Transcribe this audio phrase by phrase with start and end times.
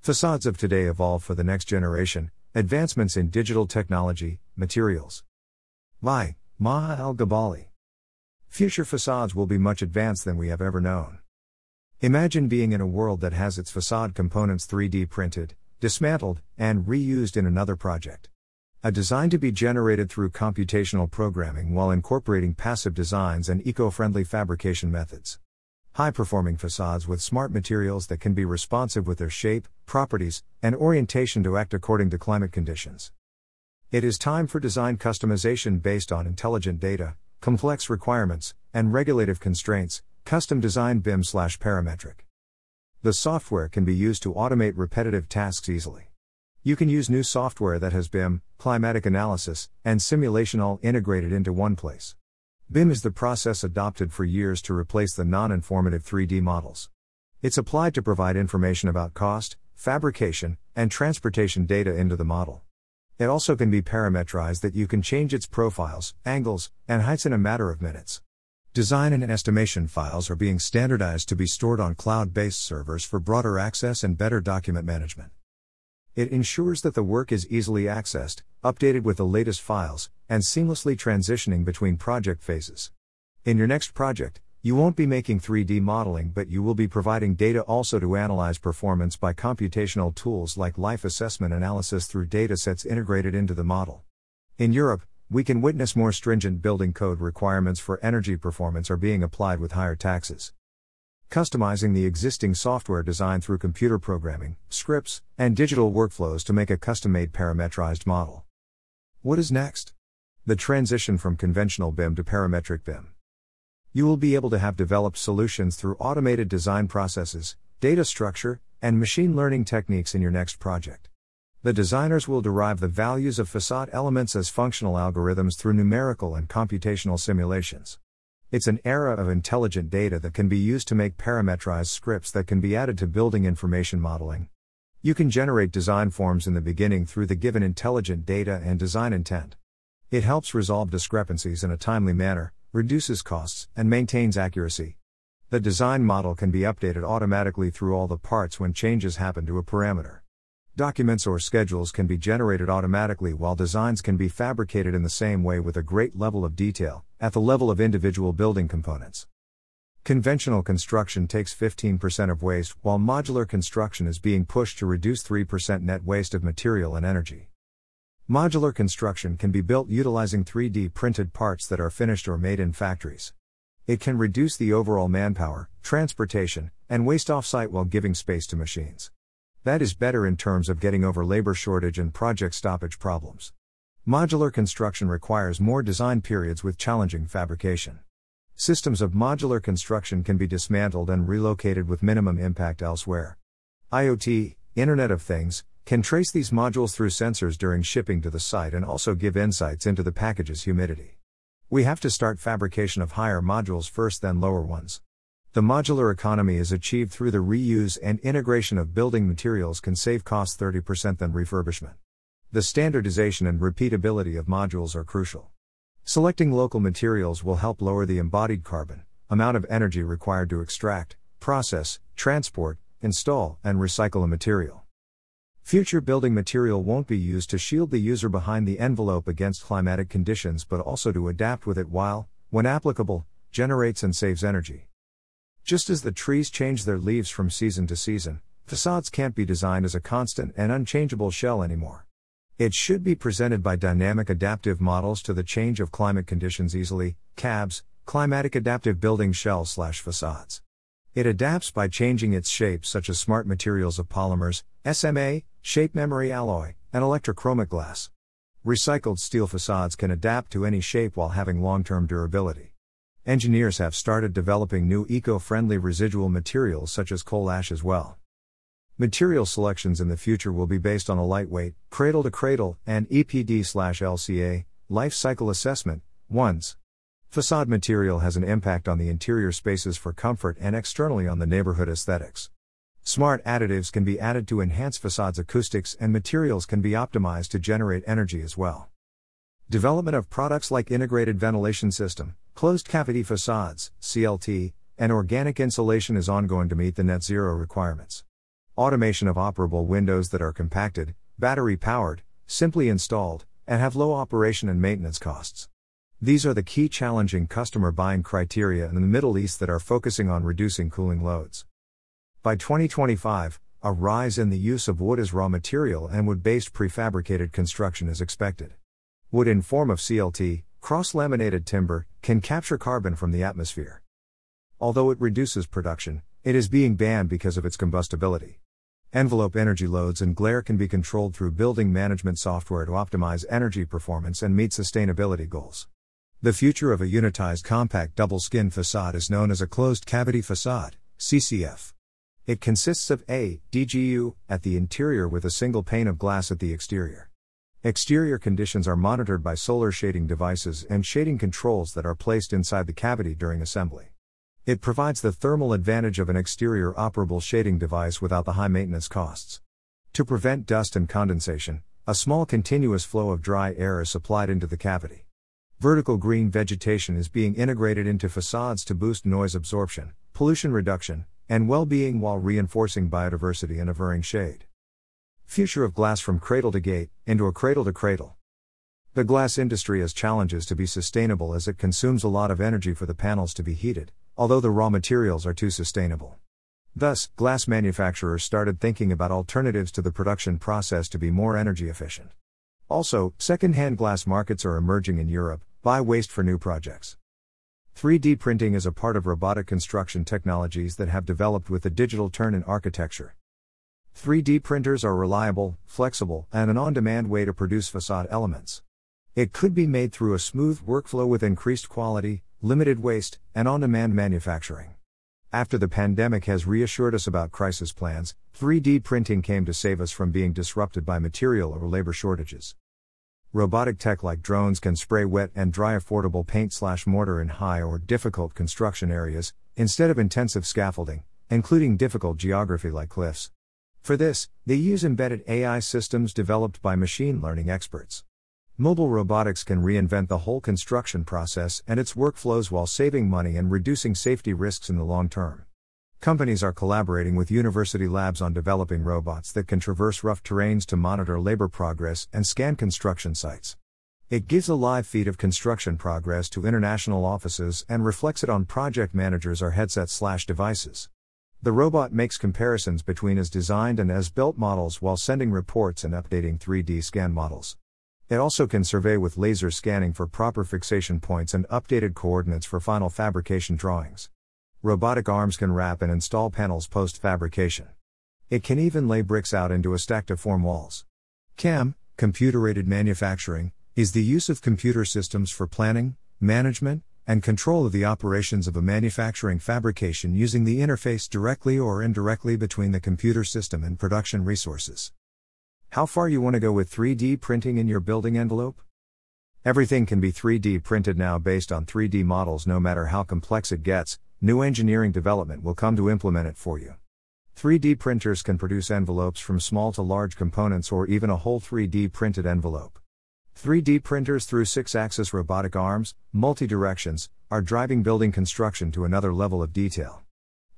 [0.00, 5.24] Facades of today evolve for the next generation, advancements in digital technology, materials.
[6.00, 7.66] By Maha Al Gabali.
[8.48, 11.18] Future facades will be much advanced than we have ever known.
[12.00, 17.36] Imagine being in a world that has its facade components 3D printed, dismantled, and reused
[17.36, 18.30] in another project.
[18.82, 24.24] A design to be generated through computational programming while incorporating passive designs and eco friendly
[24.24, 25.38] fabrication methods.
[26.00, 30.74] High performing facades with smart materials that can be responsive with their shape, properties, and
[30.74, 33.12] orientation to act according to climate conditions.
[33.92, 40.02] It is time for design customization based on intelligent data, complex requirements, and regulative constraints,
[40.24, 42.24] custom design BIM slash parametric.
[43.02, 46.12] The software can be used to automate repetitive tasks easily.
[46.62, 51.52] You can use new software that has BIM, climatic analysis, and simulation all integrated into
[51.52, 52.14] one place.
[52.72, 56.88] BIM is the process adopted for years to replace the non informative 3D models.
[57.42, 62.62] It's applied to provide information about cost, fabrication, and transportation data into the model.
[63.18, 67.32] It also can be parametrized that you can change its profiles, angles, and heights in
[67.32, 68.22] a matter of minutes.
[68.72, 73.18] Design and estimation files are being standardized to be stored on cloud based servers for
[73.18, 75.32] broader access and better document management.
[76.20, 80.94] It ensures that the work is easily accessed, updated with the latest files, and seamlessly
[80.94, 82.90] transitioning between project phases.
[83.46, 87.36] In your next project, you won't be making 3D modeling, but you will be providing
[87.36, 93.34] data also to analyze performance by computational tools like life assessment analysis through datasets integrated
[93.34, 94.04] into the model.
[94.58, 99.22] In Europe, we can witness more stringent building code requirements for energy performance are being
[99.22, 100.52] applied with higher taxes.
[101.30, 106.76] Customizing the existing software design through computer programming, scripts, and digital workflows to make a
[106.76, 108.44] custom made parametrized model.
[109.22, 109.92] What is next?
[110.44, 113.14] The transition from conventional BIM to parametric BIM.
[113.92, 118.98] You will be able to have developed solutions through automated design processes, data structure, and
[118.98, 121.10] machine learning techniques in your next project.
[121.62, 126.48] The designers will derive the values of facade elements as functional algorithms through numerical and
[126.48, 128.00] computational simulations.
[128.52, 132.48] It's an era of intelligent data that can be used to make parametrized scripts that
[132.48, 134.48] can be added to building information modeling.
[135.02, 139.12] You can generate design forms in the beginning through the given intelligent data and design
[139.12, 139.54] intent.
[140.10, 144.96] It helps resolve discrepancies in a timely manner, reduces costs, and maintains accuracy.
[145.50, 149.58] The design model can be updated automatically through all the parts when changes happen to
[149.58, 150.19] a parameter.
[150.76, 155.42] Documents or schedules can be generated automatically while designs can be fabricated in the same
[155.42, 159.26] way with a great level of detail, at the level of individual building components.
[160.04, 165.82] Conventional construction takes 15% of waste, while modular construction is being pushed to reduce 3%
[165.82, 167.50] net waste of material and energy.
[168.30, 172.72] Modular construction can be built utilizing 3D printed parts that are finished or made in
[172.72, 173.34] factories.
[173.88, 179.10] It can reduce the overall manpower, transportation, and waste offsite while giving space to machines.
[179.62, 183.52] That is better in terms of getting over labor shortage and project stoppage problems.
[184.08, 187.98] Modular construction requires more design periods with challenging fabrication.
[188.54, 193.36] Systems of modular construction can be dismantled and relocated with minimum impact elsewhere.
[193.92, 198.72] IoT, Internet of Things, can trace these modules through sensors during shipping to the site
[198.72, 201.18] and also give insights into the package's humidity.
[201.68, 205.02] We have to start fabrication of higher modules first, then lower ones.
[205.52, 210.22] The modular economy is achieved through the reuse and integration of building materials can save
[210.22, 211.94] costs 30% than refurbishment.
[212.52, 215.50] The standardization and repeatability of modules are crucial.
[216.04, 221.16] Selecting local materials will help lower the embodied carbon, amount of energy required to extract,
[221.40, 224.84] process, transport, install, and recycle a material.
[225.64, 230.08] Future building material won't be used to shield the user behind the envelope against climatic
[230.08, 234.86] conditions but also to adapt with it while, when applicable, generates and saves energy.
[235.64, 239.84] Just as the trees change their leaves from season to season, facades can't be designed
[239.84, 242.06] as a constant and unchangeable shell anymore.
[242.58, 247.16] It should be presented by dynamic adaptive models to the change of climate conditions easily,
[247.36, 250.60] CABs, climatic adaptive building shell slash facades.
[251.14, 256.30] It adapts by changing its shape such as smart materials of polymers, SMA, shape memory
[256.30, 258.10] alloy, and electrochromic glass.
[258.64, 262.69] Recycled steel facades can adapt to any shape while having long-term durability.
[263.30, 268.18] Engineers have started developing new eco friendly residual materials such as coal ash as well.
[268.98, 273.08] Material selections in the future will be based on a lightweight, cradle to cradle, and
[273.08, 276.76] EPD LCA, life cycle assessment, ones.
[277.28, 281.46] Facade material has an impact on the interior spaces for comfort and externally on the
[281.46, 282.50] neighborhood aesthetics.
[283.04, 287.60] Smart additives can be added to enhance facades acoustics and materials can be optimized to
[287.60, 288.88] generate energy as well.
[289.70, 296.28] Development of products like integrated ventilation system, closed cavity facades, CLT, and organic insulation is
[296.28, 298.24] ongoing to meet the net zero requirements.
[298.76, 304.68] automation of operable windows that are compacted, battery powered, simply installed, and have low operation
[304.68, 305.68] and maintenance costs.
[306.20, 310.30] These are the key challenging customer buying criteria in the Middle East that are focusing
[310.30, 311.66] on reducing cooling loads.
[312.42, 316.72] By 2025, a rise in the use of wood as raw material and wood based
[316.72, 318.74] prefabricated construction is expected.
[319.30, 324.02] Wood in form of CLT, cross laminated timber, can capture carbon from the atmosphere.
[324.80, 328.60] Although it reduces production, it is being banned because of its combustibility.
[329.12, 333.84] Envelope energy loads and glare can be controlled through building management software to optimize energy
[333.84, 335.88] performance and meet sustainability goals.
[336.42, 340.40] The future of a unitized compact double skin facade is known as a closed cavity
[340.40, 341.92] facade, CCF.
[342.46, 346.58] It consists of a DGU at the interior with a single pane of glass at
[346.58, 347.29] the exterior.
[347.82, 352.86] Exterior conditions are monitored by solar shading devices and shading controls that are placed inside
[352.86, 354.10] the cavity during assembly.
[354.66, 359.08] It provides the thermal advantage of an exterior operable shading device without the high maintenance
[359.08, 359.62] costs.
[360.12, 364.66] To prevent dust and condensation, a small continuous flow of dry air is supplied into
[364.66, 365.24] the cavity.
[365.78, 371.66] Vertical green vegetation is being integrated into facades to boost noise absorption, pollution reduction, and
[371.66, 374.66] well being while reinforcing biodiversity and averring shade.
[375.50, 378.36] Future of glass from cradle to gate, into a cradle to cradle.
[379.14, 382.94] The glass industry has challenges to be sustainable as it consumes a lot of energy
[382.94, 386.38] for the panels to be heated, although the raw materials are too sustainable.
[386.94, 391.88] Thus, glass manufacturers started thinking about alternatives to the production process to be more energy
[391.88, 392.30] efficient.
[392.88, 397.16] Also, second-hand glass markets are emerging in Europe, buy waste for new projects.
[397.96, 402.30] 3D printing is a part of robotic construction technologies that have developed with the digital
[402.30, 403.34] turn in architecture.
[404.16, 408.82] 3D printers are reliable, flexible, and an on demand way to produce facade elements.
[409.34, 413.80] It could be made through a smooth workflow with increased quality, limited waste, and on
[413.80, 414.94] demand manufacturing.
[415.52, 420.12] After the pandemic has reassured us about crisis plans, 3D printing came to save us
[420.12, 422.74] from being disrupted by material or labor shortages.
[423.52, 427.82] Robotic tech like drones can spray wet and dry affordable paint slash mortar in high
[427.82, 433.50] or difficult construction areas, instead of intensive scaffolding, including difficult geography like cliffs.
[434.02, 438.24] For this, they use embedded AI systems developed by machine learning experts.
[438.78, 443.70] Mobile robotics can reinvent the whole construction process and its workflows while saving money and
[443.70, 445.66] reducing safety risks in the long term.
[446.20, 450.96] Companies are collaborating with university labs on developing robots that can traverse rough terrains to
[450.96, 453.76] monitor labor progress and scan construction sites.
[454.30, 458.64] It gives a live feed of construction progress to international offices and reflects it on
[458.64, 461.08] project managers or headsets slash devices.
[461.62, 466.14] The robot makes comparisons between as designed and as built models while sending reports and
[466.14, 467.76] updating 3D scan models.
[468.30, 472.80] It also can survey with laser scanning for proper fixation points and updated coordinates for
[472.80, 474.30] final fabrication drawings.
[474.82, 477.88] Robotic arms can wrap and install panels post fabrication.
[478.48, 481.04] It can even lay bricks out into a stack to form walls.
[481.58, 487.86] CAM, computer aided manufacturing, is the use of computer systems for planning, management, and control
[487.86, 492.98] of the operations of a manufacturing fabrication using the interface directly or indirectly between the
[492.98, 495.12] computer system and production resources.
[495.90, 498.82] How far you want to go with 3D printing in your building envelope?
[499.64, 503.84] Everything can be 3D printed now based on 3D models no matter how complex it
[503.84, 506.96] gets, new engineering development will come to implement it for you.
[507.56, 512.12] 3D printers can produce envelopes from small to large components or even a whole 3D
[512.12, 512.99] printed envelope.
[513.62, 519.34] 3D printers through 6 axis robotic arms, multi directions, are driving building construction to another
[519.34, 520.22] level of detail.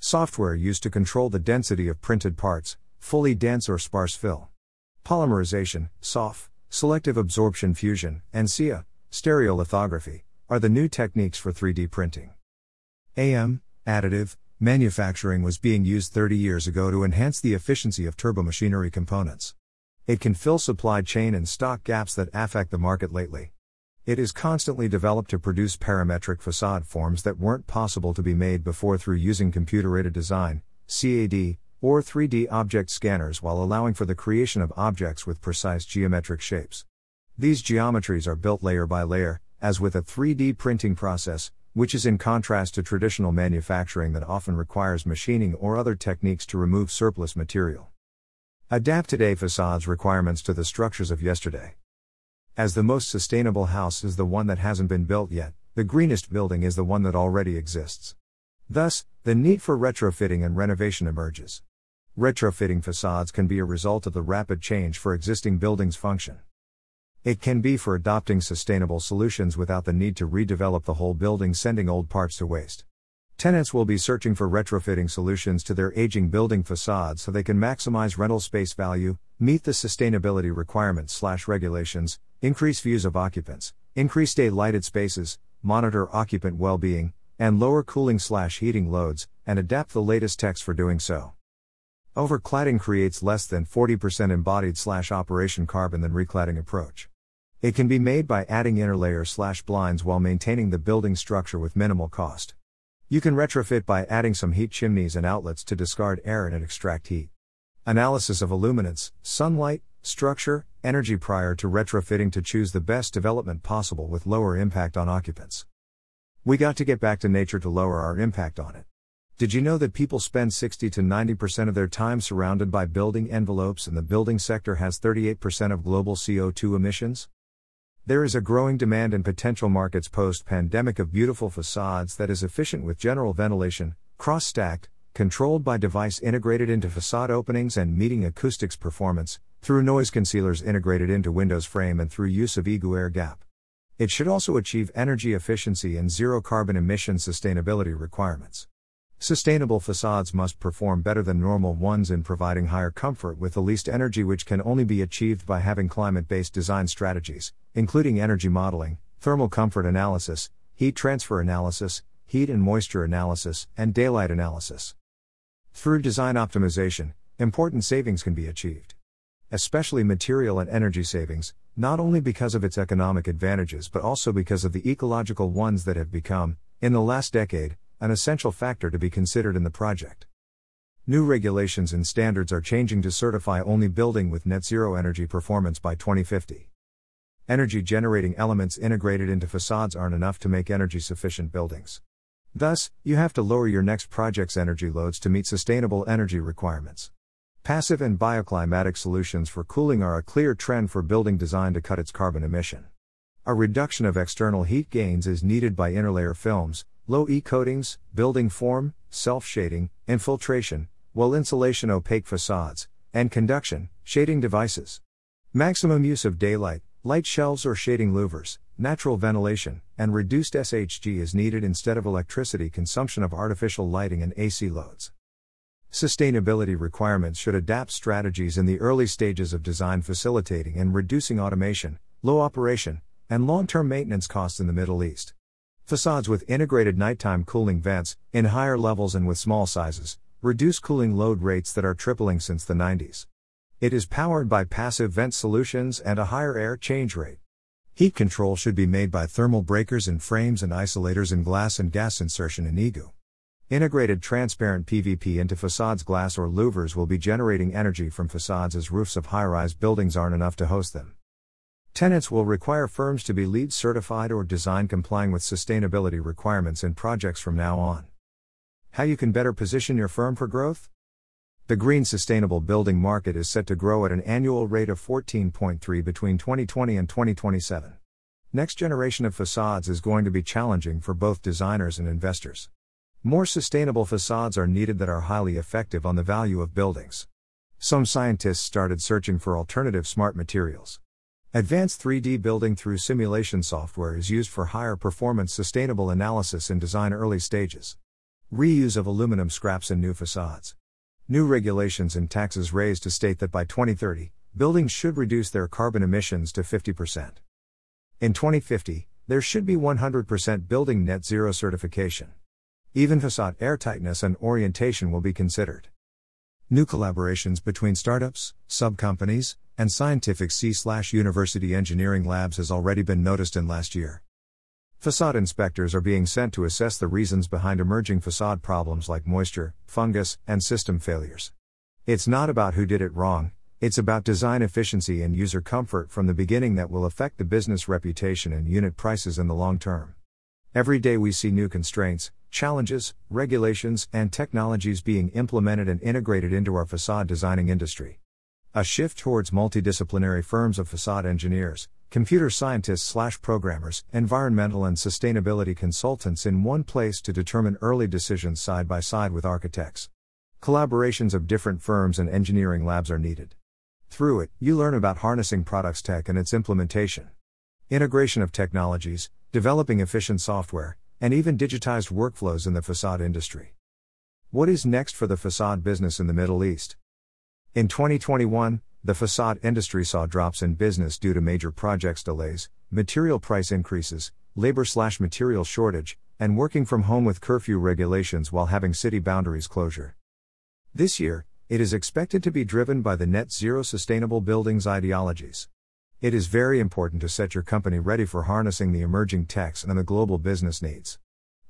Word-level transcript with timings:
Software 0.01 0.57
used 0.57 0.83
to 0.83 0.91
control 0.91 1.31
the 1.31 1.39
density 1.39 1.87
of 1.87 2.01
printed 2.01 2.37
parts, 2.37 2.77
fully 2.99 3.37
dense 3.37 3.69
or 3.69 3.79
sparse 3.79 4.17
fill. 4.17 4.49
Polymerization, 5.05 5.91
SOF, 6.01 6.51
selective 6.71 7.17
absorption 7.17 7.73
fusion, 7.73 8.23
and 8.33 8.51
SIA, 8.51 8.85
stereolithography, 9.13 10.23
are 10.51 10.59
the 10.59 10.69
new 10.69 10.89
techniques 10.89 11.39
for 11.39 11.53
3D 11.53 11.89
printing. 11.89 12.33
AM, 13.17 13.63
additive, 13.87 14.35
manufacturing 14.59 15.43
was 15.43 15.57
being 15.57 15.85
used 15.85 16.13
30 16.13 16.37
years 16.37 16.67
ago 16.67 16.91
to 16.91 17.05
enhance 17.05 17.41
the 17.41 17.55
efficiency 17.55 18.07
of 18.07 18.17
turbomachinery 18.17 18.91
components. 18.91 19.55
It 20.05 20.19
can 20.19 20.35
fill 20.35 20.59
supply 20.59 21.03
chain 21.03 21.33
and 21.33 21.49
stock 21.49 21.85
gaps 21.85 22.17
that 22.17 22.29
affect 22.35 22.73
the 22.73 22.79
market 22.79 23.13
lately. 23.13 23.53
It 24.05 24.19
is 24.19 24.33
constantly 24.33 24.89
developed 24.89 25.31
to 25.31 25.39
produce 25.39 25.77
parametric 25.77 26.43
facade 26.43 26.85
forms 26.85 27.23
that 27.23 27.39
weren't 27.39 27.69
possible 27.69 28.13
to 28.15 28.23
be 28.23 28.35
made 28.35 28.65
before 28.65 28.99
through 28.99 29.19
using 29.19 29.53
computer 29.53 29.97
aided 29.97 30.13
design, 30.13 30.63
CAD, 30.89 31.57
or 31.81 32.03
3D 32.03 32.49
object 32.51 32.91
scanners 32.91 33.43
while 33.43 33.63
allowing 33.63 33.95
for 33.95 34.05
the 34.05 34.17
creation 34.17 34.61
of 34.61 34.73
objects 34.77 35.25
with 35.25 35.41
precise 35.41 35.85
geometric 35.85 36.41
shapes. 36.41 36.85
These 37.39 37.63
geometries 37.63 38.27
are 38.27 38.35
built 38.35 38.65
layer 38.65 38.89
by 38.89 39.05
layer, 39.05 39.41
as 39.61 39.79
with 39.79 39.95
a 39.95 40.03
3D 40.03 40.59
printing 40.59 40.97
process, 40.97 41.53
which 41.75 41.95
is 41.95 42.07
in 42.07 42.19
contrast 42.19 42.75
to 42.75 42.83
traditional 42.83 43.31
manufacturing 43.31 44.15
that 44.15 44.29
often 44.29 44.57
requires 44.57 45.07
machining 45.07 45.55
or 45.55 45.77
other 45.77 45.95
techniques 45.95 46.45
to 46.47 46.59
remove 46.59 46.91
surplus 46.91 47.37
material. 47.37 47.92
Adapt 48.75 49.11
today 49.11 49.35
facades 49.35 49.87
requirements 49.87 50.41
to 50.41 50.55
the 50.55 50.65
structures 50.65 51.11
of 51.11 51.23
yesterday. 51.23 51.75
As 52.57 52.73
the 52.73 52.83
most 52.83 53.11
sustainable 53.11 53.67
house 53.67 54.03
is 54.03 54.17
the 54.17 54.25
one 54.25 54.47
that 54.47 54.57
hasn't 54.57 54.89
been 54.89 55.05
built 55.05 55.31
yet, 55.31 55.53
the 55.75 55.85
greenest 55.85 56.33
building 56.33 56.63
is 56.63 56.75
the 56.75 56.83
one 56.83 57.03
that 57.03 57.15
already 57.15 57.59
exists. 57.59 58.15
Thus, 58.71 59.05
the 59.25 59.35
need 59.35 59.61
for 59.61 59.77
retrofitting 59.77 60.43
and 60.43 60.57
renovation 60.57 61.07
emerges. 61.07 61.61
Retrofitting 62.19 62.83
facades 62.83 63.31
can 63.31 63.47
be 63.47 63.59
a 63.59 63.65
result 63.67 64.07
of 64.07 64.15
the 64.15 64.23
rapid 64.23 64.63
change 64.63 64.97
for 64.97 65.13
existing 65.13 65.59
buildings' 65.59 65.97
function. 65.97 66.39
It 67.25 67.43
can 67.43 67.61
be 67.61 67.77
for 67.77 67.95
adopting 67.95 68.41
sustainable 68.41 69.01
solutions 69.01 69.55
without 69.55 69.85
the 69.85 69.93
need 69.93 70.17
to 70.17 70.27
redevelop 70.27 70.85
the 70.85 70.95
whole 70.95 71.13
building, 71.13 71.53
sending 71.53 71.91
old 71.91 72.09
parts 72.09 72.39
to 72.39 72.47
waste. 72.47 72.85
Tenants 73.39 73.75
will 73.75 73.85
be 73.85 73.99
searching 73.99 74.35
for 74.35 74.49
retrofitting 74.49 75.11
solutions 75.11 75.65
to 75.65 75.75
their 75.75 75.93
aging 75.95 76.29
building 76.29 76.63
facades 76.63 77.23
so 77.23 77.31
they 77.31 77.43
can 77.43 77.59
maximize 77.59 78.17
rental 78.17 78.41
space 78.41 78.73
value, 78.73 79.19
meet 79.41 79.65
the 79.65 79.73
sustainability 79.73 80.55
requirements 80.55 81.13
slash 81.13 81.49
regulations, 81.49 82.21
increase 82.41 82.81
views 82.81 83.05
of 83.05 83.17
occupants, 83.17 83.75
increase 83.95 84.35
day 84.35 84.51
lighted 84.51 84.85
spaces, 84.85 85.39
monitor 85.63 86.15
occupant 86.15 86.57
well-being, 86.57 87.13
and 87.39 87.59
lower 87.59 87.83
cooling 87.83 88.19
slash 88.19 88.61
heating 88.61 88.91
loads, 88.91 89.29
and 89.47 89.59
adapt 89.59 89.93
the 89.93 90.03
latest 90.03 90.39
techs 90.39 90.61
for 90.61 90.75
doing 90.75 91.01
so. 91.01 91.33
Overcladding 92.17 92.79
creates 92.79 93.23
less 93.23 93.47
than 93.47 93.65
40% 93.65 94.31
embodied 94.31 94.77
slash 94.77 95.11
operation 95.11 95.67
carbon 95.67 96.03
than 96.03 96.13
recladding 96.13 96.59
approach. 96.59 97.09
It 97.63 97.75
can 97.75 97.89
be 97.89 97.99
made 97.99 98.27
by 98.27 98.45
adding 98.49 98.77
interlayer 98.77 99.27
slash 99.27 99.63
blinds 99.63 100.05
while 100.05 100.21
maintaining 100.21 100.71
the 100.71 100.79
building 100.79 101.17
structure 101.17 101.59
with 101.59 101.75
minimal 101.75 102.09
cost. 102.09 102.55
You 103.13 103.21
can 103.21 103.35
retrofit 103.35 103.85
by 103.85 104.05
adding 104.05 104.33
some 104.33 104.53
heat 104.53 104.71
chimneys 104.71 105.17
and 105.17 105.27
outlets 105.27 105.63
to 105.65 105.77
discard 105.77 106.23
air 106.25 106.47
and 106.47 106.65
extract 106.65 107.09
heat. 107.09 107.29
Analysis 107.85 108.41
of 108.41 108.51
illuminance, 108.51 109.13
sunlight, 109.21 109.83
structure, 110.01 110.65
energy 110.83 111.19
prior 111.19 111.55
to 111.57 111.69
retrofitting 111.69 112.33
to 112.33 112.41
choose 112.41 112.73
the 112.73 112.81
best 112.81 113.13
development 113.13 113.63
possible 113.63 114.07
with 114.07 114.25
lower 114.25 114.57
impact 114.57 114.97
on 114.97 115.11
occupants. 115.11 115.67
We 116.43 116.57
got 116.57 116.75
to 116.77 116.87
get 116.87 117.01
back 117.01 117.19
to 117.19 117.29
nature 117.29 117.59
to 117.59 117.69
lower 117.69 118.01
our 118.01 118.19
impact 118.19 118.59
on 118.59 118.75
it. 118.77 118.87
Did 119.37 119.53
you 119.53 119.61
know 119.61 119.77
that 119.77 119.93
people 119.93 120.19
spend 120.19 120.55
60 120.55 120.89
to 120.89 121.03
90% 121.03 121.69
of 121.69 121.75
their 121.75 121.89
time 121.89 122.23
surrounded 122.23 122.71
by 122.71 122.87
building 122.87 123.31
envelopes 123.31 123.87
and 123.87 123.95
the 123.95 124.01
building 124.01 124.39
sector 124.39 124.77
has 124.77 124.99
38% 124.99 125.71
of 125.71 125.85
global 125.85 126.17
CO2 126.17 126.75
emissions? 126.75 127.29
There 128.05 128.25
is 128.25 128.35
a 128.35 128.41
growing 128.41 128.79
demand 128.79 129.15
in 129.15 129.23
potential 129.23 129.69
markets 129.69 130.09
post 130.09 130.45
pandemic 130.45 130.99
of 130.99 131.13
beautiful 131.13 131.51
facades 131.51 132.17
that 132.17 132.31
is 132.31 132.43
efficient 132.43 132.83
with 132.83 132.99
general 132.99 133.33
ventilation, 133.33 133.95
cross 134.19 134.45
stacked, 134.45 134.89
controlled 135.15 135.63
by 135.63 135.79
device 135.79 136.19
integrated 136.19 136.69
into 136.69 136.91
facade 136.91 137.31
openings 137.31 137.77
and 137.77 137.97
meeting 137.97 138.25
acoustics 138.25 138.75
performance, 138.75 139.39
through 139.61 139.85
noise 139.85 140.11
concealers 140.11 140.63
integrated 140.63 141.11
into 141.11 141.31
windows 141.31 141.65
frame 141.65 142.01
and 142.01 142.11
through 142.11 142.27
use 142.27 142.57
of 142.57 142.65
EGU 142.65 142.99
air 142.99 143.09
gap. 143.09 143.45
It 143.99 144.11
should 144.11 144.27
also 144.27 144.57
achieve 144.57 144.91
energy 144.97 145.33
efficiency 145.33 145.97
and 145.97 146.11
zero 146.11 146.41
carbon 146.41 146.77
emission 146.77 147.19
sustainability 147.19 147.97
requirements. 147.97 148.67
Sustainable 149.23 149.79
facades 149.79 150.35
must 150.35 150.59
perform 150.59 151.01
better 151.01 151.23
than 151.23 151.39
normal 151.39 151.75
ones 151.75 152.11
in 152.11 152.25
providing 152.25 152.67
higher 152.67 152.91
comfort 152.91 153.39
with 153.39 153.55
the 153.55 153.63
least 153.63 153.89
energy, 153.89 154.25
which 154.25 154.45
can 154.45 154.61
only 154.63 154.83
be 154.83 155.01
achieved 155.01 155.47
by 155.47 155.61
having 155.61 155.89
climate 155.89 156.27
based 156.27 156.53
design 156.53 156.89
strategies, 156.89 157.53
including 157.73 158.19
energy 158.19 158.49
modeling, 158.49 158.99
thermal 159.21 159.49
comfort 159.49 159.87
analysis, 159.87 160.51
heat 160.75 160.97
transfer 160.97 161.41
analysis, 161.41 162.03
heat 162.27 162.51
and 162.51 162.63
moisture 162.63 163.05
analysis, 163.05 163.69
and 163.77 163.95
daylight 163.95 164.33
analysis. 164.33 164.97
Through 165.73 166.03
design 166.03 166.35
optimization, 166.35 167.13
important 167.39 167.85
savings 167.85 168.25
can 168.25 168.35
be 168.35 168.49
achieved. 168.49 168.97
Especially 169.53 170.03
material 170.03 170.59
and 170.59 170.69
energy 170.69 171.05
savings, 171.05 171.55
not 171.77 172.01
only 172.01 172.19
because 172.19 172.57
of 172.57 172.65
its 172.65 172.77
economic 172.77 173.29
advantages 173.29 173.89
but 173.89 174.03
also 174.03 174.33
because 174.33 174.65
of 174.65 174.73
the 174.73 174.91
ecological 174.91 175.49
ones 175.49 175.85
that 175.85 175.95
have 175.95 176.11
become, 176.11 176.57
in 176.81 176.93
the 176.93 177.01
last 177.01 177.33
decade, 177.33 177.77
an 178.03 178.11
essential 178.11 178.51
factor 178.51 178.91
to 178.91 178.99
be 178.99 179.09
considered 179.09 179.55
in 179.55 179.63
the 179.63 179.71
project. 179.71 180.27
New 181.07 181.25
regulations 181.25 181.93
and 181.93 182.05
standards 182.05 182.51
are 182.51 182.61
changing 182.61 183.01
to 183.01 183.13
certify 183.13 183.61
only 183.61 183.87
building 183.87 184.29
with 184.29 184.45
net 184.45 184.65
zero 184.65 184.97
energy 184.97 185.25
performance 185.25 185.79
by 185.79 185.95
2050. 185.95 186.69
Energy 187.49 187.81
generating 187.81 188.35
elements 188.35 188.77
integrated 188.77 189.29
into 189.29 189.47
facades 189.47 189.95
aren't 189.95 190.17
enough 190.17 190.41
to 190.41 190.49
make 190.49 190.69
energy 190.69 190.99
sufficient 190.99 191.53
buildings. 191.53 192.01
Thus, 192.53 192.91
you 193.05 193.15
have 193.15 193.33
to 193.35 193.43
lower 193.43 193.69
your 193.69 193.85
next 193.85 194.11
project's 194.11 194.57
energy 194.57 194.91
loads 194.91 195.21
to 195.21 195.29
meet 195.29 195.47
sustainable 195.47 196.05
energy 196.09 196.41
requirements. 196.41 197.13
Passive 197.63 198.03
and 198.03 198.19
bioclimatic 198.19 198.97
solutions 198.97 199.49
for 199.49 199.63
cooling 199.63 200.03
are 200.03 200.17
a 200.17 200.25
clear 200.25 200.57
trend 200.57 200.91
for 200.91 201.03
building 201.03 201.37
design 201.37 201.73
to 201.75 201.81
cut 201.81 202.01
its 202.01 202.11
carbon 202.11 202.43
emission. 202.43 202.87
A 203.47 203.55
reduction 203.55 204.07
of 204.07 204.17
external 204.17 204.65
heat 204.65 204.91
gains 204.91 205.29
is 205.29 205.45
needed 205.45 205.77
by 205.77 205.93
interlayer 205.93 206.37
films, 206.37 206.85
low 207.09 207.29
E 207.29 207.41
coatings, 207.41 207.99
building 208.15 208.49
form, 208.49 208.95
self 209.11 209.45
shading, 209.45 209.91
infiltration, 210.07 210.89
well 211.15 211.35
insulation 211.35 211.91
opaque 211.91 212.27
facades, 212.27 212.89
and 213.13 213.31
conduction, 213.31 213.89
shading 214.05 214.41
devices. 214.41 215.01
Maximum 215.53 216.05
use 216.05 216.25
of 216.25 216.39
daylight, 216.39 216.83
light 217.03 217.27
shelves 217.27 217.67
or 217.67 217.75
shading 217.75 218.13
louvers, 218.13 218.59
natural 218.79 219.17
ventilation, 219.17 219.83
and 219.99 220.15
reduced 220.15 220.55
SHG 220.55 221.19
is 221.19 221.35
needed 221.35 221.65
instead 221.65 221.97
of 221.97 222.07
electricity 222.07 222.71
consumption 222.71 223.23
of 223.23 223.35
artificial 223.35 223.89
lighting 223.89 224.23
and 224.23 224.33
AC 224.37 224.71
loads. 224.71 225.13
Sustainability 225.91 226.81
requirements 226.81 227.39
should 227.39 227.55
adapt 227.55 227.91
strategies 227.91 228.57
in 228.57 228.65
the 228.65 228.81
early 228.81 229.07
stages 229.07 229.53
of 229.53 229.63
design 229.63 230.01
facilitating 230.03 230.79
and 230.79 230.95
reducing 230.95 231.39
automation, 231.39 231.99
low 232.23 232.41
operation, 232.41 233.03
and 233.29 233.47
long 233.47 233.67
term 233.67 233.89
maintenance 233.89 234.27
costs 234.27 234.61
in 234.61 234.67
the 234.67 234.73
Middle 234.73 235.05
East. 235.05 235.35
Facades 235.85 236.29
with 236.29 236.49
integrated 236.49 236.97
nighttime 236.97 237.45
cooling 237.45 237.81
vents, 237.81 238.17
in 238.33 238.47
higher 238.47 238.79
levels 238.79 239.15
and 239.15 239.27
with 239.27 239.37
small 239.37 239.67
sizes, 239.67 240.19
reduce 240.41 240.79
cooling 240.79 241.17
load 241.17 241.43
rates 241.43 241.73
that 241.73 241.85
are 241.85 241.95
tripling 241.95 242.41
since 242.41 242.65
the 242.65 242.75
90s. 242.75 243.27
It 243.81 243.93
is 243.93 244.07
powered 244.07 244.49
by 244.49 244.65
passive 244.65 245.13
vent 245.13 245.35
solutions 245.35 245.99
and 245.99 246.19
a 246.19 246.27
higher 246.27 246.57
air 246.57 246.77
change 246.77 247.17
rate. 247.17 247.39
Heat 247.95 248.15
control 248.15 248.57
should 248.57 248.75
be 248.75 248.87
made 248.87 249.11
by 249.11 249.27
thermal 249.27 249.63
breakers 249.63 250.09
in 250.09 250.21
frames 250.21 250.63
and 250.63 250.73
isolators 250.73 251.33
in 251.33 251.43
glass 251.43 251.79
and 251.79 251.93
gas 251.93 252.21
insertion 252.21 252.65
in 252.65 252.77
EGU. 252.77 253.11
Integrated 253.69 254.23
transparent 254.23 254.87
PVP 254.87 255.39
into 255.39 255.57
facades 255.57 256.03
glass 256.03 256.39
or 256.39 256.49
louvers 256.49 256.95
will 256.95 257.07
be 257.07 257.19
generating 257.19 257.75
energy 257.75 258.09
from 258.09 258.29
facades 258.29 258.77
as 258.77 258.93
roofs 258.93 259.17
of 259.17 259.27
high 259.27 259.45
rise 259.45 259.75
buildings 259.75 260.17
aren't 260.17 260.35
enough 260.35 260.57
to 260.57 260.67
host 260.67 260.93
them. 260.93 261.17
Tenants 261.95 262.31
will 262.31 262.47
require 262.47 262.89
firms 262.89 263.23
to 263.25 263.35
be 263.35 263.45
LEED 263.45 263.71
certified 263.71 264.33
or 264.33 264.45
design 264.45 264.89
complying 264.89 265.31
with 265.31 265.43
sustainability 265.43 266.25
requirements 266.25 266.83
in 266.83 266.95
projects 266.95 267.39
from 267.39 267.55
now 267.55 267.79
on. 267.79 268.07
How 268.93 269.03
you 269.03 269.15
can 269.15 269.31
better 269.31 269.53
position 269.53 269.99
your 269.99 270.09
firm 270.09 270.35
for 270.35 270.47
growth? 270.47 270.89
The 271.67 271.77
green 271.77 272.07
sustainable 272.07 272.61
building 272.61 272.99
market 272.99 273.37
is 273.37 273.47
set 273.47 273.67
to 273.67 273.77
grow 273.77 274.07
at 274.07 274.11
an 274.11 274.23
annual 274.23 274.67
rate 274.67 274.89
of 274.89 275.07
14.3 275.07 276.03
between 276.03 276.39
2020 276.39 276.97
and 276.97 277.07
2027. 277.07 277.93
Next 278.55 278.77
generation 278.77 279.27
of 279.27 279.35
facades 279.35 279.87
is 279.91 280.01
going 280.01 280.25
to 280.25 280.31
be 280.31 280.43
challenging 280.43 280.99
for 280.99 281.13
both 281.13 281.43
designers 281.43 281.99
and 281.99 282.09
investors. 282.09 282.71
More 283.23 283.45
sustainable 283.45 284.07
facades 284.07 284.57
are 284.57 284.67
needed 284.67 284.99
that 284.99 285.11
are 285.11 285.21
highly 285.21 285.59
effective 285.59 286.07
on 286.07 286.17
the 286.17 286.23
value 286.23 286.63
of 286.63 286.75
buildings. 286.75 287.29
Some 287.79 288.07
scientists 288.07 288.61
started 288.61 289.03
searching 289.03 289.39
for 289.39 289.59
alternative 289.59 290.07
smart 290.07 290.35
materials. 290.37 291.02
Advanced 291.55 292.03
3D 292.03 292.41
building 292.41 292.75
through 292.75 292.97
simulation 292.97 293.63
software 293.63 294.17
is 294.17 294.31
used 294.31 294.49
for 294.49 294.65
higher 294.65 294.97
performance 294.97 295.53
sustainable 295.53 296.09
analysis 296.09 296.71
in 296.71 296.79
design 296.79 297.13
early 297.13 297.39
stages. 297.39 297.99
Reuse 298.51 298.97
of 298.97 299.07
aluminum 299.07 299.51
scraps 299.51 299.91
in 299.91 300.01
new 300.01 300.15
facades. 300.15 300.75
New 301.29 301.45
regulations 301.45 302.17
and 302.17 302.31
taxes 302.31 302.73
raised 302.73 303.03
to 303.03 303.11
state 303.11 303.39
that 303.39 303.51
by 303.51 303.65
2030, 303.65 304.33
buildings 304.57 304.93
should 304.93 305.19
reduce 305.19 305.51
their 305.51 305.69
carbon 305.69 306.03
emissions 306.03 306.53
to 306.53 306.63
50%. 306.63 307.33
In 308.19 308.33
2050, 308.33 309.07
there 309.29 309.43
should 309.43 309.67
be 309.67 309.77
100% 309.77 310.69
building 310.69 311.05
net 311.05 311.23
zero 311.23 311.53
certification. 311.53 312.29
Even 312.95 313.21
facade 313.21 313.59
airtightness 313.59 314.23
and 314.23 314.37
orientation 314.37 315.13
will 315.13 315.21
be 315.21 315.35
considered. 315.35 315.89
New 316.71 316.87
collaborations 316.87 317.63
between 317.63 317.95
startups, 317.95 318.55
sub-companies, 318.69 319.57
and 319.77 319.91
scientific 319.91 320.51
C/university 320.51 321.75
engineering 321.75 322.25
labs 322.25 322.57
has 322.57 322.71
already 322.71 323.03
been 323.03 323.23
noticed 323.23 323.57
in 323.57 323.67
last 323.67 323.95
year. 323.95 324.23
Facade 324.99 325.35
inspectors 325.35 325.95
are 325.95 326.01
being 326.01 326.27
sent 326.27 326.55
to 326.55 326.65
assess 326.65 326.97
the 326.97 327.09
reasons 327.09 327.49
behind 327.49 327.81
emerging 327.81 328.21
facade 328.21 328.63
problems 328.63 329.09
like 329.09 329.27
moisture, 329.27 329.75
fungus, 329.85 330.39
and 330.47 330.63
system 330.63 331.01
failures. 331.01 331.53
It's 332.07 332.29
not 332.29 332.49
about 332.49 332.75
who 332.75 332.87
did 332.87 333.03
it 333.03 333.15
wrong, 333.15 333.51
it's 333.81 333.99
about 333.99 334.23
design 334.23 334.63
efficiency 334.63 335.23
and 335.23 335.35
user 335.35 335.61
comfort 335.61 336.09
from 336.09 336.29
the 336.29 336.35
beginning 336.35 336.77
that 336.77 336.89
will 336.89 337.05
affect 337.05 337.39
the 337.39 337.45
business 337.45 337.89
reputation 337.89 338.53
and 338.53 338.69
unit 338.69 338.97
prices 338.97 339.41
in 339.41 339.49
the 339.49 339.55
long 339.57 339.79
term. 339.79 340.15
Every 340.73 341.01
day 341.01 341.17
we 341.17 341.33
see 341.33 341.51
new 341.51 341.69
constraints, 341.69 342.31
challenges, 342.53 343.13
regulations, 343.29 344.07
and 344.13 344.33
technologies 344.33 345.03
being 345.03 345.31
implemented 345.31 345.89
and 345.89 346.01
integrated 346.01 346.53
into 346.53 346.77
our 346.77 346.87
facade 346.87 347.27
designing 347.27 347.69
industry. 347.69 348.21
A 348.75 348.85
shift 348.85 349.19
towards 349.19 349.51
multidisciplinary 349.51 350.43
firms 350.43 350.79
of 350.79 350.89
facade 350.89 351.27
engineers, 351.27 351.91
computer 352.09 352.49
scientists 352.49 353.03
slash 353.03 353.39
programmers, 353.43 354.03
environmental 354.15 354.87
and 354.87 354.97
sustainability 354.97 355.77
consultants 355.77 356.47
in 356.47 356.63
one 356.63 356.83
place 356.83 357.21
to 357.21 357.35
determine 357.35 357.77
early 357.83 358.07
decisions 358.07 358.63
side 358.63 358.89
by 358.89 359.01
side 359.01 359.31
with 359.31 359.45
architects. 359.45 360.09
Collaborations 360.63 361.35
of 361.35 361.47
different 361.47 361.83
firms 361.83 362.19
and 362.19 362.31
engineering 362.31 362.87
labs 362.87 363.11
are 363.11 363.19
needed. 363.19 363.55
Through 364.09 364.41
it, 364.41 364.51
you 364.59 364.75
learn 364.75 364.95
about 364.95 365.19
harnessing 365.19 365.65
products 365.65 366.01
tech 366.01 366.31
and 366.31 366.39
its 366.39 366.55
implementation. 366.55 367.29
Integration 367.91 368.41
of 368.41 368.53
technologies, 368.53 369.29
developing 369.53 370.01
efficient 370.01 370.41
software, 370.41 370.97
and 371.21 371.35
even 371.35 371.59
digitized 371.59 372.11
workflows 372.11 372.67
in 372.67 372.73
the 372.73 372.81
facade 372.81 373.21
industry. 373.21 373.75
What 374.51 374.71
is 374.71 374.87
next 374.87 375.15
for 375.15 375.27
the 375.27 375.37
facade 375.37 375.85
business 375.85 376.19
in 376.19 376.27
the 376.27 376.33
Middle 376.33 376.65
East? 376.65 376.97
In 377.75 377.89
2021, 377.89 378.83
the 379.03 379.15
facade 379.15 379.59
industry 379.63 380.05
saw 380.05 380.27
drops 380.27 380.61
in 380.61 380.75
business 380.75 381.19
due 381.19 381.33
to 381.33 381.41
major 381.41 381.71
projects 381.71 382.23
delays, 382.23 382.69
material 382.91 383.39
price 383.39 383.73
increases, 383.73 384.31
labor 384.55 384.85
slash 384.85 385.19
material 385.19 385.65
shortage, 385.65 386.19
and 386.39 386.59
working 386.59 386.85
from 386.85 387.05
home 387.05 387.25
with 387.25 387.41
curfew 387.41 387.79
regulations 387.79 388.53
while 388.53 388.67
having 388.67 388.93
city 388.93 389.19
boundaries 389.19 389.67
closure. 389.67 390.17
This 390.95 391.19
year, 391.19 391.47
it 391.71 391.81
is 391.81 391.95
expected 391.95 392.43
to 392.43 392.51
be 392.51 392.63
driven 392.63 393.01
by 393.01 393.17
the 393.17 393.27
net 393.27 393.51
zero 393.51 393.83
sustainable 393.83 394.43
buildings 394.43 394.87
ideologies. 394.87 395.69
It 396.21 396.35
is 396.35 396.49
very 396.49 396.79
important 396.79 397.23
to 397.23 397.29
set 397.31 397.55
your 397.55 397.65
company 397.65 397.99
ready 397.99 398.27
for 398.27 398.43
harnessing 398.43 398.93
the 398.93 399.01
emerging 399.01 399.47
techs 399.47 399.83
and 399.83 399.99
the 399.99 400.05
global 400.05 400.37
business 400.37 400.83
needs. 400.83 401.19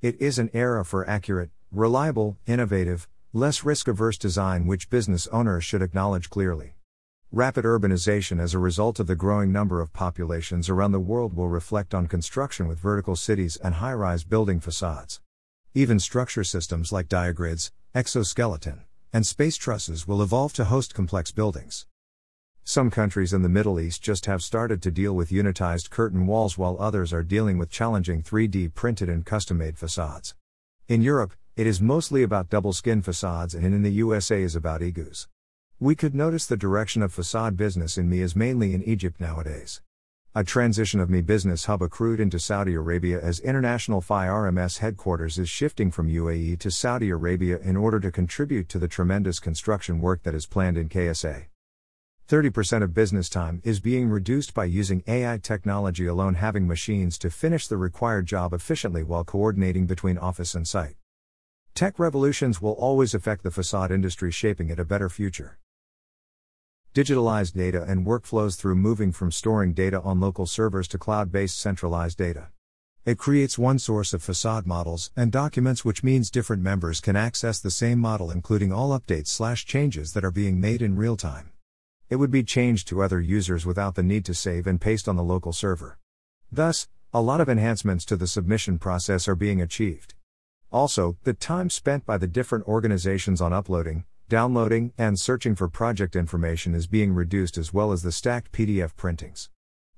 It 0.01 0.21
is 0.21 0.41
an 0.41 0.51
era 0.53 0.85
for 0.85 1.09
accurate, 1.09 1.51
reliable, 1.71 2.39
innovative, 2.45 3.09
less 3.35 3.65
risk 3.65 3.89
averse 3.89 4.19
design 4.19 4.67
which 4.67 4.91
business 4.91 5.27
owners 5.29 5.65
should 5.65 5.81
acknowledge 5.81 6.29
clearly. 6.29 6.75
Rapid 7.31 7.65
urbanization 7.65 8.39
as 8.39 8.53
a 8.53 8.59
result 8.59 9.01
of 9.01 9.07
the 9.07 9.17
growing 9.17 9.51
number 9.51 9.81
of 9.81 9.95
populations 9.95 10.69
around 10.69 10.93
the 10.93 11.01
world 11.01 11.35
will 11.35 11.49
reflect 11.49 11.95
on 11.95 12.09
construction 12.09 12.69
with 12.69 12.79
vertical 12.79 13.17
cities 13.17 13.57
and 13.57 13.77
high 13.77 13.95
rise 13.95 14.23
building 14.23 14.61
facades. 14.61 15.19
Even 15.73 15.99
structure 15.99 16.45
systems 16.45 16.93
like 16.93 17.09
diagrids, 17.09 17.71
exoskeleton, 17.95 18.83
and 19.15 19.27
space 19.27 19.57
trusses 19.57 20.07
will 20.07 20.23
evolve 20.23 20.53
to 20.53 20.65
host 20.65 20.93
complex 20.93 21.33
buildings. 21.33 21.87
Some 22.65 22.91
countries 22.91 23.33
in 23.33 23.41
the 23.41 23.49
Middle 23.49 23.81
East 23.81 24.03
just 24.03 24.27
have 24.27 24.43
started 24.43 24.83
to 24.83 24.91
deal 24.91 25.15
with 25.15 25.31
unitized 25.31 25.89
curtain 25.89 26.27
walls 26.27 26.59
while 26.59 26.77
others 26.79 27.15
are 27.15 27.23
dealing 27.23 27.57
with 27.57 27.71
challenging 27.71 28.23
3D 28.23 28.75
printed 28.75 29.09
and 29.09 29.25
custom 29.25 29.57
made 29.57 29.79
facades. 29.79 30.35
In 30.87 31.01
Europe, 31.01 31.33
it 31.55 31.67
is 31.67 31.83
mostly 31.83 32.23
about 32.23 32.49
double 32.49 32.73
skin 32.73 33.03
facades 33.03 33.55
and 33.55 33.67
in 33.67 33.83
the 33.83 33.93
USA 33.93 34.41
is 34.43 34.57
about 34.57 34.81
egus. 34.81 35.29
We 35.79 35.95
could 35.95 36.15
notice 36.15 36.47
the 36.47 36.57
direction 36.57 37.03
of 37.03 37.13
facade 37.13 37.59
business 37.59 37.99
in 37.99 38.09
ME 38.09 38.21
is 38.21 38.35
mainly 38.35 38.73
in 38.73 38.83
Egypt 38.85 39.21
nowadays. 39.21 39.83
A 40.35 40.45
transition 40.45 40.99
of 40.99 41.11
ME 41.11 41.21
business 41.21 41.67
hub 41.67 41.83
accrued 41.83 42.21
into 42.21 42.39
Saudi 42.39 42.73
Arabia 42.73 43.21
as 43.21 43.39
International 43.39 44.01
FI 44.01 44.29
RMS 44.29 44.79
headquarters 44.79 45.39
is 45.39 45.51
shifting 45.51 45.91
from 45.91 46.09
UAE 46.09 46.59
to 46.61 46.71
Saudi 46.71 47.11
Arabia 47.11 47.59
in 47.59 47.77
order 47.77 48.01
to 48.01 48.11
contribute 48.11 48.71
to 48.71 48.79
the 48.79 48.89
tremendous 48.89 49.39
construction 49.39 50.01
work 50.01 50.23
that 50.23 50.35
is 50.35 50.47
planned 50.47 50.79
in 50.79 50.89
KSA. 50.89 51.49
30% 52.31 52.83
of 52.83 52.95
business 52.95 53.29
time 53.29 53.61
is 53.63 53.79
being 53.79 54.09
reduced 54.09 54.55
by 54.55 54.65
using 54.65 55.05
AI 55.07 55.37
technology 55.37 56.07
alone, 56.07 56.37
having 56.37 56.67
machines 56.67 57.19
to 57.19 57.29
finish 57.29 57.67
the 57.67 57.77
required 57.77 58.25
job 58.25 58.55
efficiently 58.55 59.03
while 59.03 59.23
coordinating 59.23 59.85
between 59.85 60.17
office 60.17 60.55
and 60.55 60.67
site. 60.67 60.97
Tech 61.75 61.99
revolutions 61.99 62.61
will 62.61 62.73
always 62.73 63.15
affect 63.15 63.43
the 63.43 63.51
facade 63.51 63.91
industry, 63.91 64.31
shaping 64.31 64.69
it 64.69 64.79
a 64.79 64.85
better 64.85 65.09
future. 65.09 65.59
Digitalized 66.95 67.55
data 67.55 67.83
and 67.83 68.07
workflows 68.07 68.57
through 68.59 68.77
moving 68.77 69.13
from 69.13 69.31
storing 69.31 69.73
data 69.73 70.01
on 70.03 70.21
local 70.21 70.47
servers 70.47 70.87
to 70.89 70.99
cloud 70.99 71.33
based 71.33 71.59
centralized 71.59 72.19
data. 72.19 72.49
It 73.05 73.19
creates 73.19 73.59
one 73.59 73.79
source 73.79 74.13
of 74.13 74.23
facade 74.23 74.67
models 74.67 75.11
and 75.17 75.33
documents, 75.33 75.85
which 75.85 76.05
means 76.05 76.31
different 76.31 76.63
members 76.63 77.01
can 77.01 77.17
access 77.17 77.59
the 77.59 77.71
same 77.71 77.99
model, 77.99 78.31
including 78.31 78.73
all 78.73 78.97
updates 78.99 79.29
slash 79.29 79.65
changes 79.65 80.13
that 80.13 80.25
are 80.25 80.31
being 80.31 80.61
made 80.61 80.83
in 80.83 80.97
real 80.97 81.17
time 81.17 81.53
it 82.13 82.17
would 82.17 82.31
be 82.31 82.45
changed 82.45 82.87
to 82.87 83.03
other 83.03 83.23
users 83.23 83.65
without 83.65 83.95
the 83.95 84.03
need 84.03 84.23
to 84.23 84.35
save 84.35 84.67
and 84.67 84.79
paste 84.79 85.09
on 85.09 85.17
the 85.17 85.23
local 85.23 85.51
server. 85.51 85.99
Thus, 86.51 86.87
a 87.11 87.23
lot 87.23 87.41
of 87.41 87.49
enhancements 87.49 88.05
to 88.05 88.17
the 88.17 88.27
submission 88.27 88.79
process 88.79 89.27
are 89.29 89.35
being 89.35 89.63
achieved. 89.63 90.13
Also, 90.73 91.19
the 91.25 91.35
time 91.35 91.69
spent 91.69 92.07
by 92.07 92.17
the 92.17 92.27
different 92.27 92.67
organizations 92.67 93.43
on 93.43 93.53
uploading, 93.53 94.05
downloading, 94.31 94.91
and 94.97 95.21
searching 95.21 95.55
for 95.55 95.69
project 95.69 96.17
information 96.17 96.75
is 96.75 96.87
being 96.87 97.13
reduced 97.13 97.59
as 97.59 97.75
well 97.75 97.93
as 97.93 98.03
the 98.03 98.11
stacked 98.11 98.51
PDF 98.53 98.97
printings. 98.97 99.51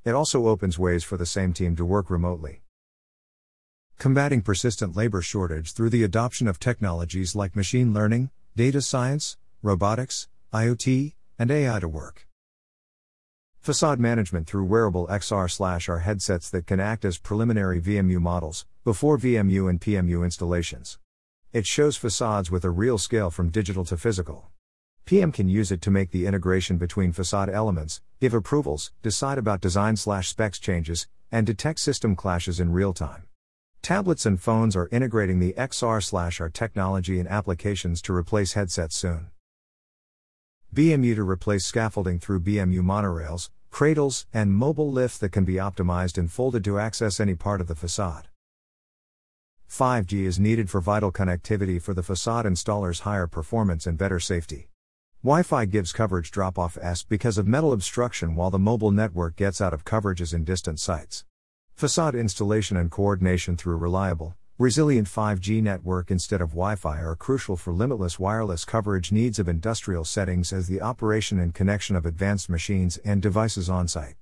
It 0.05 0.17
also 0.17 0.49
opens 0.49 0.77
ways 0.77 1.05
for 1.05 1.17
the 1.17 1.27
same 1.27 1.53
team 1.53 1.77
to 1.77 1.85
work 1.85 2.11
remotely. 2.11 2.63
Combating 3.99 4.43
persistent 4.43 4.97
labor 4.97 5.23
shortage 5.23 5.73
through 5.73 5.91
the 5.91 6.03
adoption 6.03 6.49
of 6.49 6.59
technologies 6.59 7.37
like 7.37 7.55
machine 7.55 7.95
learning, 7.95 8.31
data 8.57 8.83
science, 8.83 9.37
robotics, 9.63 10.27
IoT, 10.53 11.15
and 11.39 11.53
AI 11.53 11.79
to 11.79 11.89
work. 11.89 12.27
Facade 13.65 13.99
management 13.99 14.47
through 14.47 14.67
wearable 14.67 15.07
XR/R 15.07 16.01
headsets 16.01 16.51
that 16.51 16.67
can 16.67 16.81
act 16.81 17.03
as 17.03 17.17
preliminary 17.17 17.81
VMU 17.81 18.21
models 18.21 18.67
before 18.85 19.17
VMU 19.17 19.71
and 19.71 19.81
PMU 19.81 20.23
installations. 20.23 20.99
It 21.51 21.67
shows 21.67 21.97
facades 21.97 22.51
with 22.51 22.63
a 22.67 22.69
real 22.69 22.99
scale 22.99 23.31
from 23.31 23.49
digital 23.49 23.87
to 23.87 23.97
physical. 23.97 24.51
PM 25.07 25.33
can 25.33 25.49
use 25.49 25.73
it 25.73 25.81
to 25.81 25.91
make 25.91 26.11
the 26.11 26.27
integration 26.27 26.77
between 26.77 27.11
facade 27.11 27.49
elements, 27.49 28.03
give 28.21 28.35
approvals, 28.35 28.93
decide 29.01 29.39
about 29.39 29.63
design 29.63 29.97
slash 29.97 30.29
specs 30.29 30.59
changes, 30.59 31.09
and 31.33 31.47
detect 31.47 31.79
system 31.81 32.15
clashes 32.15 32.61
in 32.61 32.71
real 32.71 32.93
time. 32.93 33.23
Tablets 33.81 34.27
and 34.27 34.39
phones 34.39 34.77
are 34.77 34.91
integrating 34.93 35.39
the 35.39 35.55
XR 35.55 36.05
slash 36.05 36.39
R 36.39 36.51
technology 36.51 37.19
in 37.19 37.27
applications 37.27 38.03
to 38.03 38.15
replace 38.15 38.53
headsets 38.53 38.95
soon. 38.95 39.31
BMU 40.75 41.15
to 41.15 41.23
replace 41.23 41.65
scaffolding 41.65 42.19
through 42.19 42.41
BMU 42.41 42.81
monorails, 42.81 43.49
cradles, 43.71 44.27
and 44.35 44.53
mobile 44.53 44.91
lift 44.91 45.21
that 45.21 45.29
can 45.29 45.45
be 45.45 45.55
optimized 45.55 46.19
and 46.19 46.33
folded 46.33 46.65
to 46.65 46.81
access 46.81 47.21
any 47.21 47.37
part 47.37 47.61
of 47.61 47.69
the 47.69 47.77
facade. 47.77 48.27
5G 49.71 50.25
is 50.25 50.41
needed 50.41 50.69
for 50.69 50.81
vital 50.81 51.13
connectivity 51.13 51.81
for 51.81 51.95
the 51.95 52.03
facade 52.03 52.45
installers 52.45 53.03
higher 53.03 53.29
performance 53.29 53.87
and 53.87 53.97
better 53.97 54.19
safety. 54.19 54.69
Wi-Fi 55.23 55.65
gives 55.67 55.93
coverage 55.93 56.33
drop-off 56.33 56.77
S 56.83 57.05
because 57.05 57.39
of 57.39 57.47
metal 57.47 57.73
obstruction 57.73 58.35
while 58.35 58.51
the 58.51 58.59
mobile 58.59 58.91
network 58.91 59.37
gets 59.37 59.61
out 59.61 59.73
of 59.73 59.85
coverages 59.85 60.35
in 60.35 60.43
distant 60.43 60.81
sites. 60.81 61.25
Facade 61.77 62.17
installation 62.17 62.77
and 62.77 62.91
coordination 62.91 63.57
through 63.57 63.77
reliable, 63.77 64.35
Resilient 64.57 65.09
5G 65.09 65.61
network 65.61 66.13
instead 66.13 66.41
of 66.41 66.51
Wi 66.51 66.77
Fi 66.77 67.01
are 67.01 67.17
crucial 67.17 67.57
for 67.57 67.73
limitless 67.73 68.21
wireless 68.21 68.65
coverage 68.65 69.11
needs 69.11 69.41
of 69.41 69.49
industrial 69.49 70.05
settings 70.05 70.53
as 70.53 70.69
the 70.69 70.81
operation 70.81 71.41
and 71.41 71.53
connection 71.53 71.97
of 71.97 72.07
advanced 72.07 72.49
machines 72.49 72.97
and 72.99 73.21
devices 73.21 73.69
on 73.69 73.89
site. 73.89 74.15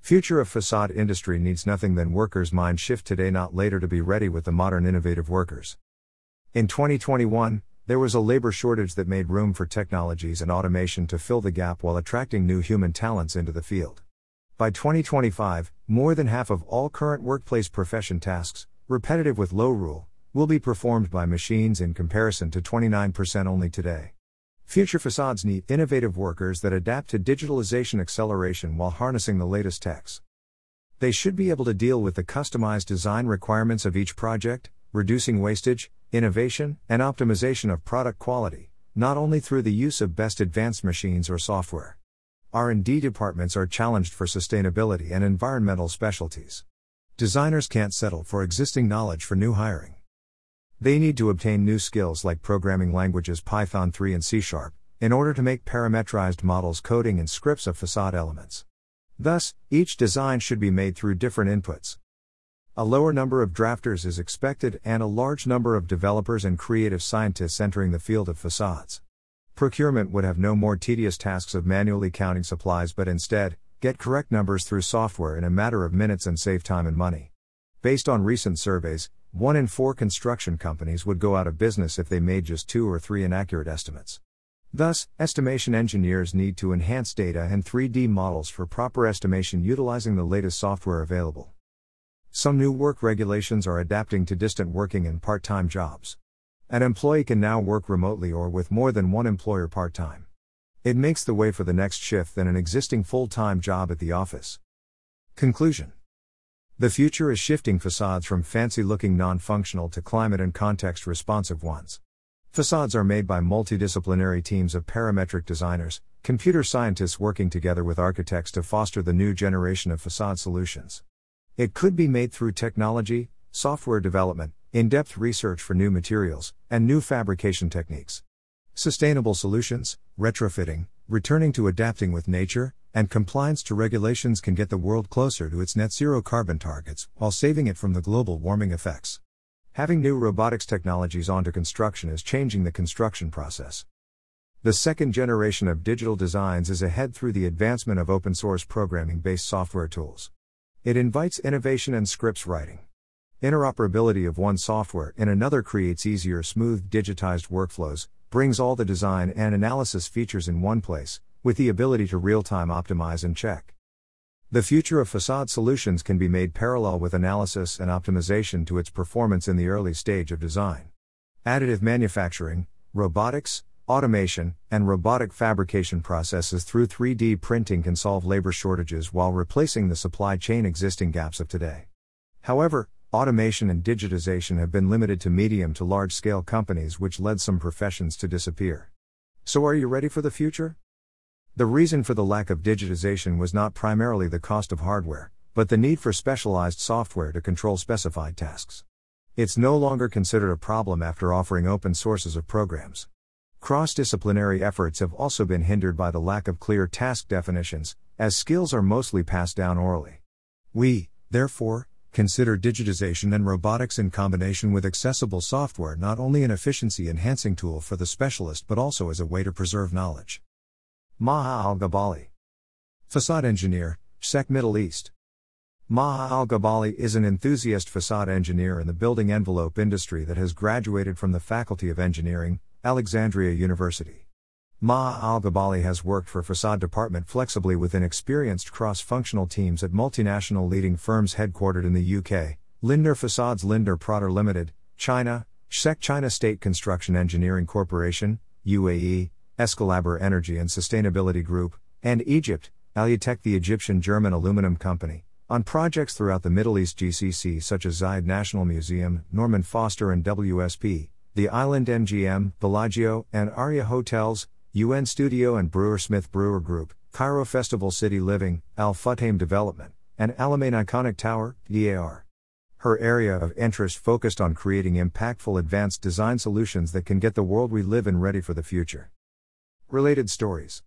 Future 0.00 0.40
of 0.40 0.48
facade 0.48 0.90
industry 0.90 1.38
needs 1.38 1.66
nothing 1.66 1.94
than 1.94 2.14
workers' 2.14 2.54
mind 2.54 2.80
shift 2.80 3.06
today, 3.06 3.30
not 3.30 3.54
later, 3.54 3.78
to 3.78 3.86
be 3.86 4.00
ready 4.00 4.30
with 4.30 4.44
the 4.44 4.50
modern 4.50 4.86
innovative 4.86 5.28
workers. 5.28 5.76
In 6.54 6.66
2021, 6.66 7.60
there 7.86 7.98
was 7.98 8.14
a 8.14 8.20
labor 8.20 8.52
shortage 8.52 8.94
that 8.94 9.08
made 9.08 9.28
room 9.28 9.52
for 9.52 9.66
technologies 9.66 10.40
and 10.40 10.50
automation 10.50 11.06
to 11.08 11.18
fill 11.18 11.42
the 11.42 11.50
gap 11.50 11.82
while 11.82 11.98
attracting 11.98 12.46
new 12.46 12.60
human 12.60 12.94
talents 12.94 13.36
into 13.36 13.52
the 13.52 13.60
field. 13.60 14.00
By 14.56 14.70
2025, 14.70 15.70
more 15.86 16.14
than 16.14 16.28
half 16.28 16.48
of 16.48 16.62
all 16.62 16.88
current 16.88 17.22
workplace 17.22 17.68
profession 17.68 18.20
tasks, 18.20 18.66
repetitive 18.90 19.38
with 19.38 19.52
low 19.52 19.70
rule, 19.70 20.08
will 20.32 20.48
be 20.48 20.58
performed 20.58 21.08
by 21.12 21.24
machines 21.24 21.80
in 21.80 21.94
comparison 21.94 22.50
to 22.50 22.60
29% 22.60 23.46
only 23.46 23.70
today. 23.70 24.14
Future 24.64 24.98
facades 24.98 25.44
need 25.44 25.62
innovative 25.70 26.16
workers 26.16 26.60
that 26.60 26.72
adapt 26.72 27.08
to 27.08 27.16
digitalization 27.16 28.00
acceleration 28.00 28.76
while 28.76 28.90
harnessing 28.90 29.38
the 29.38 29.46
latest 29.46 29.80
techs. 29.80 30.22
They 30.98 31.12
should 31.12 31.36
be 31.36 31.50
able 31.50 31.64
to 31.66 31.72
deal 31.72 32.02
with 32.02 32.16
the 32.16 32.24
customized 32.24 32.86
design 32.86 33.26
requirements 33.26 33.84
of 33.84 33.96
each 33.96 34.16
project, 34.16 34.70
reducing 34.92 35.40
wastage, 35.40 35.92
innovation, 36.10 36.78
and 36.88 37.00
optimization 37.00 37.72
of 37.72 37.84
product 37.84 38.18
quality, 38.18 38.72
not 38.96 39.16
only 39.16 39.38
through 39.38 39.62
the 39.62 39.72
use 39.72 40.00
of 40.00 40.16
best 40.16 40.40
advanced 40.40 40.82
machines 40.82 41.30
or 41.30 41.38
software. 41.38 41.96
R&D 42.52 42.98
departments 42.98 43.56
are 43.56 43.68
challenged 43.68 44.12
for 44.12 44.26
sustainability 44.26 45.12
and 45.12 45.22
environmental 45.22 45.88
specialties. 45.88 46.64
Designers 47.20 47.68
can't 47.68 47.92
settle 47.92 48.24
for 48.24 48.42
existing 48.42 48.88
knowledge 48.88 49.26
for 49.26 49.36
new 49.36 49.52
hiring. 49.52 49.96
They 50.80 50.98
need 50.98 51.18
to 51.18 51.28
obtain 51.28 51.66
new 51.66 51.78
skills 51.78 52.24
like 52.24 52.40
programming 52.40 52.94
languages 52.94 53.42
Python 53.42 53.92
3 53.92 54.14
and 54.14 54.24
C 54.24 54.40
Sharp, 54.40 54.72
in 55.02 55.12
order 55.12 55.34
to 55.34 55.42
make 55.42 55.66
parametrized 55.66 56.42
models 56.42 56.80
coding 56.80 57.18
and 57.18 57.28
scripts 57.28 57.66
of 57.66 57.76
facade 57.76 58.14
elements. 58.14 58.64
Thus, 59.18 59.52
each 59.68 59.98
design 59.98 60.40
should 60.40 60.58
be 60.58 60.70
made 60.70 60.96
through 60.96 61.16
different 61.16 61.50
inputs. 61.50 61.98
A 62.74 62.86
lower 62.86 63.12
number 63.12 63.42
of 63.42 63.52
drafters 63.52 64.06
is 64.06 64.18
expected 64.18 64.80
and 64.82 65.02
a 65.02 65.06
large 65.06 65.46
number 65.46 65.76
of 65.76 65.86
developers 65.86 66.46
and 66.46 66.58
creative 66.58 67.02
scientists 67.02 67.60
entering 67.60 67.90
the 67.90 67.98
field 67.98 68.30
of 68.30 68.38
facades. 68.38 69.02
Procurement 69.54 70.10
would 70.10 70.24
have 70.24 70.38
no 70.38 70.56
more 70.56 70.78
tedious 70.78 71.18
tasks 71.18 71.54
of 71.54 71.66
manually 71.66 72.10
counting 72.10 72.44
supplies 72.44 72.94
but 72.94 73.08
instead, 73.08 73.58
Get 73.80 73.96
correct 73.96 74.30
numbers 74.30 74.64
through 74.64 74.82
software 74.82 75.38
in 75.38 75.44
a 75.44 75.48
matter 75.48 75.86
of 75.86 75.94
minutes 75.94 76.26
and 76.26 76.38
save 76.38 76.62
time 76.62 76.86
and 76.86 76.94
money. 76.94 77.32
Based 77.80 78.10
on 78.10 78.22
recent 78.22 78.58
surveys, 78.58 79.08
one 79.32 79.56
in 79.56 79.68
four 79.68 79.94
construction 79.94 80.58
companies 80.58 81.06
would 81.06 81.18
go 81.18 81.34
out 81.34 81.46
of 81.46 81.56
business 81.56 81.98
if 81.98 82.06
they 82.06 82.20
made 82.20 82.44
just 82.44 82.68
two 82.68 82.86
or 82.86 82.98
three 82.98 83.24
inaccurate 83.24 83.66
estimates. 83.66 84.20
Thus, 84.70 85.08
estimation 85.18 85.74
engineers 85.74 86.34
need 86.34 86.58
to 86.58 86.74
enhance 86.74 87.14
data 87.14 87.48
and 87.50 87.64
3D 87.64 88.06
models 88.10 88.50
for 88.50 88.66
proper 88.66 89.06
estimation 89.06 89.64
utilizing 89.64 90.14
the 90.14 90.24
latest 90.24 90.58
software 90.58 91.00
available. 91.00 91.54
Some 92.30 92.58
new 92.58 92.70
work 92.70 93.02
regulations 93.02 93.66
are 93.66 93.80
adapting 93.80 94.26
to 94.26 94.36
distant 94.36 94.72
working 94.72 95.06
and 95.06 95.22
part 95.22 95.42
time 95.42 95.70
jobs. 95.70 96.18
An 96.68 96.82
employee 96.82 97.24
can 97.24 97.40
now 97.40 97.60
work 97.60 97.88
remotely 97.88 98.30
or 98.30 98.50
with 98.50 98.70
more 98.70 98.92
than 98.92 99.10
one 99.10 99.26
employer 99.26 99.68
part 99.68 99.94
time. 99.94 100.26
It 100.82 100.96
makes 100.96 101.24
the 101.24 101.34
way 101.34 101.52
for 101.52 101.62
the 101.62 101.74
next 101.74 101.98
shift 101.98 102.34
than 102.34 102.46
an 102.46 102.56
existing 102.56 103.04
full 103.04 103.26
time 103.26 103.60
job 103.60 103.90
at 103.90 103.98
the 103.98 104.12
office. 104.12 104.58
Conclusion 105.36 105.92
The 106.78 106.88
future 106.88 107.30
is 107.30 107.38
shifting 107.38 107.78
facades 107.78 108.24
from 108.24 108.42
fancy 108.42 108.82
looking 108.82 109.14
non 109.14 109.40
functional 109.40 109.90
to 109.90 110.00
climate 110.00 110.40
and 110.40 110.54
context 110.54 111.06
responsive 111.06 111.62
ones. 111.62 112.00
Facades 112.50 112.94
are 112.96 113.04
made 113.04 113.26
by 113.26 113.40
multidisciplinary 113.40 114.42
teams 114.42 114.74
of 114.74 114.86
parametric 114.86 115.44
designers, 115.44 116.00
computer 116.22 116.62
scientists 116.62 117.20
working 117.20 117.50
together 117.50 117.84
with 117.84 117.98
architects 117.98 118.50
to 118.52 118.62
foster 118.62 119.02
the 119.02 119.12
new 119.12 119.34
generation 119.34 119.92
of 119.92 120.00
facade 120.00 120.38
solutions. 120.38 121.02
It 121.58 121.74
could 121.74 121.94
be 121.94 122.08
made 122.08 122.32
through 122.32 122.52
technology, 122.52 123.28
software 123.50 124.00
development, 124.00 124.54
in 124.72 124.88
depth 124.88 125.18
research 125.18 125.60
for 125.60 125.74
new 125.74 125.90
materials, 125.90 126.54
and 126.70 126.86
new 126.86 127.02
fabrication 127.02 127.68
techniques. 127.68 128.22
Sustainable 128.74 129.34
solutions, 129.34 129.98
retrofitting, 130.18 130.86
returning 131.08 131.52
to 131.52 131.66
adapting 131.66 132.12
with 132.12 132.28
nature, 132.28 132.74
and 132.94 133.10
compliance 133.10 133.62
to 133.64 133.74
regulations 133.74 134.40
can 134.40 134.54
get 134.54 134.70
the 134.70 134.78
world 134.78 135.10
closer 135.10 135.50
to 135.50 135.60
its 135.60 135.76
net 135.76 135.92
zero 135.92 136.22
carbon 136.22 136.58
targets 136.58 137.08
while 137.14 137.30
saving 137.30 137.66
it 137.66 137.76
from 137.76 137.92
the 137.92 138.00
global 138.00 138.38
warming 138.38 138.72
effects. 138.72 139.20
Having 139.72 140.00
new 140.00 140.16
robotics 140.16 140.66
technologies 140.66 141.28
onto 141.28 141.52
construction 141.52 142.10
is 142.10 142.22
changing 142.22 142.64
the 142.64 142.72
construction 142.72 143.30
process. 143.30 143.84
The 144.62 144.72
second 144.72 145.12
generation 145.12 145.68
of 145.68 145.84
digital 145.84 146.16
designs 146.16 146.68
is 146.70 146.82
ahead 146.82 147.14
through 147.14 147.32
the 147.32 147.46
advancement 147.46 148.00
of 148.00 148.10
open 148.10 148.34
source 148.34 148.64
programming 148.64 149.20
based 149.20 149.46
software 149.46 149.88
tools. 149.88 150.30
It 150.84 150.96
invites 150.96 151.38
innovation 151.38 151.94
and 151.94 152.08
scripts 152.08 152.46
writing. 152.46 152.80
Interoperability 153.42 154.28
of 154.28 154.36
one 154.36 154.58
software 154.58 155.14
in 155.16 155.28
another 155.28 155.62
creates 155.62 156.04
easier, 156.04 156.42
smooth, 156.42 156.90
digitized 156.90 157.48
workflows, 157.48 158.08
brings 158.30 158.58
all 158.58 158.76
the 158.76 158.84
design 158.84 159.32
and 159.36 159.54
analysis 159.54 160.08
features 160.08 160.48
in 160.48 160.62
one 160.62 160.80
place, 160.80 161.20
with 161.42 161.56
the 161.56 161.68
ability 161.68 162.06
to 162.08 162.16
real 162.16 162.42
time 162.42 162.68
optimize 162.68 163.22
and 163.22 163.36
check. 163.36 163.74
The 164.50 164.62
future 164.62 165.00
of 165.00 165.08
facade 165.08 165.50
solutions 165.50 166.02
can 166.02 166.16
be 166.16 166.28
made 166.28 166.54
parallel 166.54 166.98
with 166.98 167.12
analysis 167.12 167.78
and 167.78 167.90
optimization 167.90 168.66
to 168.66 168.78
its 168.78 168.90
performance 168.90 169.46
in 169.46 169.56
the 169.56 169.68
early 169.68 169.94
stage 169.94 170.32
of 170.32 170.40
design. 170.40 170.90
Additive 171.44 171.82
manufacturing, 171.82 172.66
robotics, 172.94 173.64
Automation 173.90 174.54
and 174.70 174.86
robotic 174.86 175.32
fabrication 175.32 176.00
processes 176.00 176.62
through 176.62 176.86
3D 176.86 177.40
printing 177.40 177.82
can 177.82 177.96
solve 177.96 178.24
labor 178.24 178.52
shortages 178.52 179.12
while 179.12 179.32
replacing 179.32 179.88
the 179.88 179.96
supply 179.96 180.36
chain 180.36 180.64
existing 180.64 181.10
gaps 181.10 181.40
of 181.40 181.48
today. 181.48 181.86
However, 182.42 182.88
automation 183.12 183.68
and 183.70 183.82
digitization 183.82 184.58
have 184.58 184.70
been 184.70 184.88
limited 184.88 185.20
to 185.20 185.30
medium 185.30 185.74
to 185.74 185.84
large 185.84 186.14
scale 186.14 186.42
companies, 186.42 187.00
which 187.00 187.18
led 187.18 187.40
some 187.40 187.58
professions 187.58 188.16
to 188.16 188.28
disappear. 188.28 188.90
So, 189.44 189.64
are 189.66 189.74
you 189.74 189.88
ready 189.88 190.08
for 190.08 190.22
the 190.22 190.30
future? 190.30 190.76
The 191.56 191.66
reason 191.66 192.04
for 192.04 192.14
the 192.14 192.24
lack 192.24 192.50
of 192.50 192.62
digitization 192.62 193.36
was 193.36 193.52
not 193.52 193.74
primarily 193.74 194.28
the 194.28 194.38
cost 194.38 194.70
of 194.70 194.80
hardware, 194.80 195.32
but 195.54 195.68
the 195.68 195.76
need 195.76 195.98
for 195.98 196.12
specialized 196.12 196.78
software 196.78 197.32
to 197.32 197.40
control 197.40 197.76
specified 197.76 198.36
tasks. 198.36 198.84
It's 199.36 199.58
no 199.58 199.76
longer 199.76 200.08
considered 200.08 200.52
a 200.52 200.56
problem 200.56 201.02
after 201.02 201.32
offering 201.32 201.66
open 201.66 201.94
sources 201.94 202.36
of 202.36 202.46
programs. 202.46 203.08
Cross 203.58 203.94
disciplinary 203.94 204.62
efforts 204.62 205.00
have 205.00 205.12
also 205.12 205.44
been 205.44 205.62
hindered 205.62 205.96
by 205.96 206.12
the 206.12 206.20
lack 206.20 206.46
of 206.46 206.60
clear 206.60 206.86
task 206.86 207.26
definitions, 207.26 207.96
as 208.18 208.36
skills 208.36 208.72
are 208.72 208.82
mostly 208.82 209.24
passed 209.24 209.56
down 209.56 209.76
orally. 209.76 210.20
We, 210.72 211.10
therefore, 211.30 211.88
consider 212.12 212.58
digitization 212.58 213.34
and 213.34 213.46
robotics 213.46 213.98
in 213.98 214.10
combination 214.10 214.72
with 214.72 214.84
accessible 214.84 215.40
software 215.40 215.94
not 215.96 216.18
only 216.18 216.42
an 216.42 216.50
efficiency 216.50 217.08
enhancing 217.08 217.54
tool 217.54 217.80
for 217.80 217.96
the 217.96 218.06
specialist 218.06 218.66
but 218.66 218.78
also 218.78 219.10
as 219.10 219.20
a 219.20 219.26
way 219.26 219.42
to 219.42 219.52
preserve 219.52 219.92
knowledge. 219.92 220.42
Maha 221.18 221.68
Al 221.68 221.76
Gabali. 221.76 222.28
Facade 223.06 223.44
engineer, 223.44 223.98
SEC 224.20 224.48
Middle 224.50 224.78
East. 224.78 225.10
Maha 225.88 226.32
Al 226.32 226.46
Gabali 226.46 226.94
is 226.94 227.14
an 227.14 227.24
enthusiast 227.24 227.90
facade 227.90 228.28
engineer 228.28 228.80
in 228.80 228.86
the 228.86 228.92
building 228.92 229.30
envelope 229.30 229.78
industry 229.78 230.24
that 230.24 230.36
has 230.36 230.52
graduated 230.52 231.18
from 231.18 231.32
the 231.32 231.40
Faculty 231.40 231.90
of 231.90 231.98
Engineering, 231.98 232.60
Alexandria 232.84 233.52
University. 233.52 234.29
Maha 234.82 235.22
Al 235.22 235.42
Gabali 235.42 235.82
has 235.82 236.06
worked 236.06 236.30
for 236.30 236.42
facade 236.42 236.80
department 236.80 237.28
flexibly 237.28 237.76
within 237.76 238.02
experienced 238.02 238.72
cross 238.72 238.98
functional 238.98 239.46
teams 239.46 239.82
at 239.82 239.90
multinational 239.90 240.70
leading 240.70 240.96
firms 240.96 241.34
headquartered 241.34 241.84
in 241.84 241.92
the 241.92 242.16
UK, 242.16 242.56
Lindner 242.80 243.14
Facades 243.14 243.62
Lindner 243.62 243.98
Prater 243.98 244.32
Limited, 244.32 244.72
China, 244.96 245.44
SEC 245.68 246.00
China 246.00 246.30
State 246.30 246.62
Construction 246.62 247.14
Engineering 247.14 247.66
Corporation, 247.66 248.38
UAE, 248.66 249.28
Escalabur 249.58 250.18
Energy 250.18 250.56
and 250.56 250.70
Sustainability 250.70 251.44
Group, 251.44 251.76
and 252.02 252.26
Egypt, 252.26 252.70
Alutech 252.96 253.42
the 253.42 253.54
Egyptian 253.56 254.00
German 254.00 254.32
aluminum 254.32 254.76
company, 254.76 255.26
on 255.50 255.62
projects 255.62 256.14
throughout 256.14 256.42
the 256.42 256.48
Middle 256.48 256.78
East 256.78 256.98
GCC 256.98 257.62
such 257.62 257.84
as 257.84 258.00
Zayed 258.00 258.24
National 258.24 258.64
Museum, 258.64 259.26
Norman 259.30 259.62
Foster 259.62 260.10
and 260.10 260.24
WSP, 260.24 261.10
the 261.34 261.50
Island 261.50 261.88
MGM, 261.88 262.52
Bellagio, 262.60 263.26
and 263.30 263.50
Aria 263.50 263.84
Hotels, 263.84 264.48
UN 264.72 265.04
Studio 265.04 265.56
and 265.56 265.68
Brewer 265.68 265.98
Smith 265.98 266.30
Brewer 266.30 266.60
Group, 266.60 266.94
Cairo 267.10 267.44
Festival 267.44 267.90
City 267.90 268.20
Living, 268.20 268.62
Al 268.78 268.94
Futtaim 268.94 269.36
Development, 269.36 269.92
and 270.16 270.30
Alamein 270.36 270.84
Iconic 270.84 271.16
Tower, 271.16 271.56
DAR. 271.68 272.24
Her 272.76 272.96
area 273.00 273.36
of 273.36 273.52
interest 273.58 273.98
focused 273.98 274.40
on 274.40 274.54
creating 274.54 274.94
impactful 274.94 275.58
advanced 275.58 276.02
design 276.02 276.38
solutions 276.38 276.92
that 276.92 277.04
can 277.04 277.18
get 277.18 277.34
the 277.34 277.42
world 277.42 277.72
we 277.72 277.82
live 277.82 278.06
in 278.06 278.20
ready 278.20 278.40
for 278.40 278.54
the 278.54 278.62
future. 278.62 279.10
Related 279.88 280.30
stories 280.30 280.78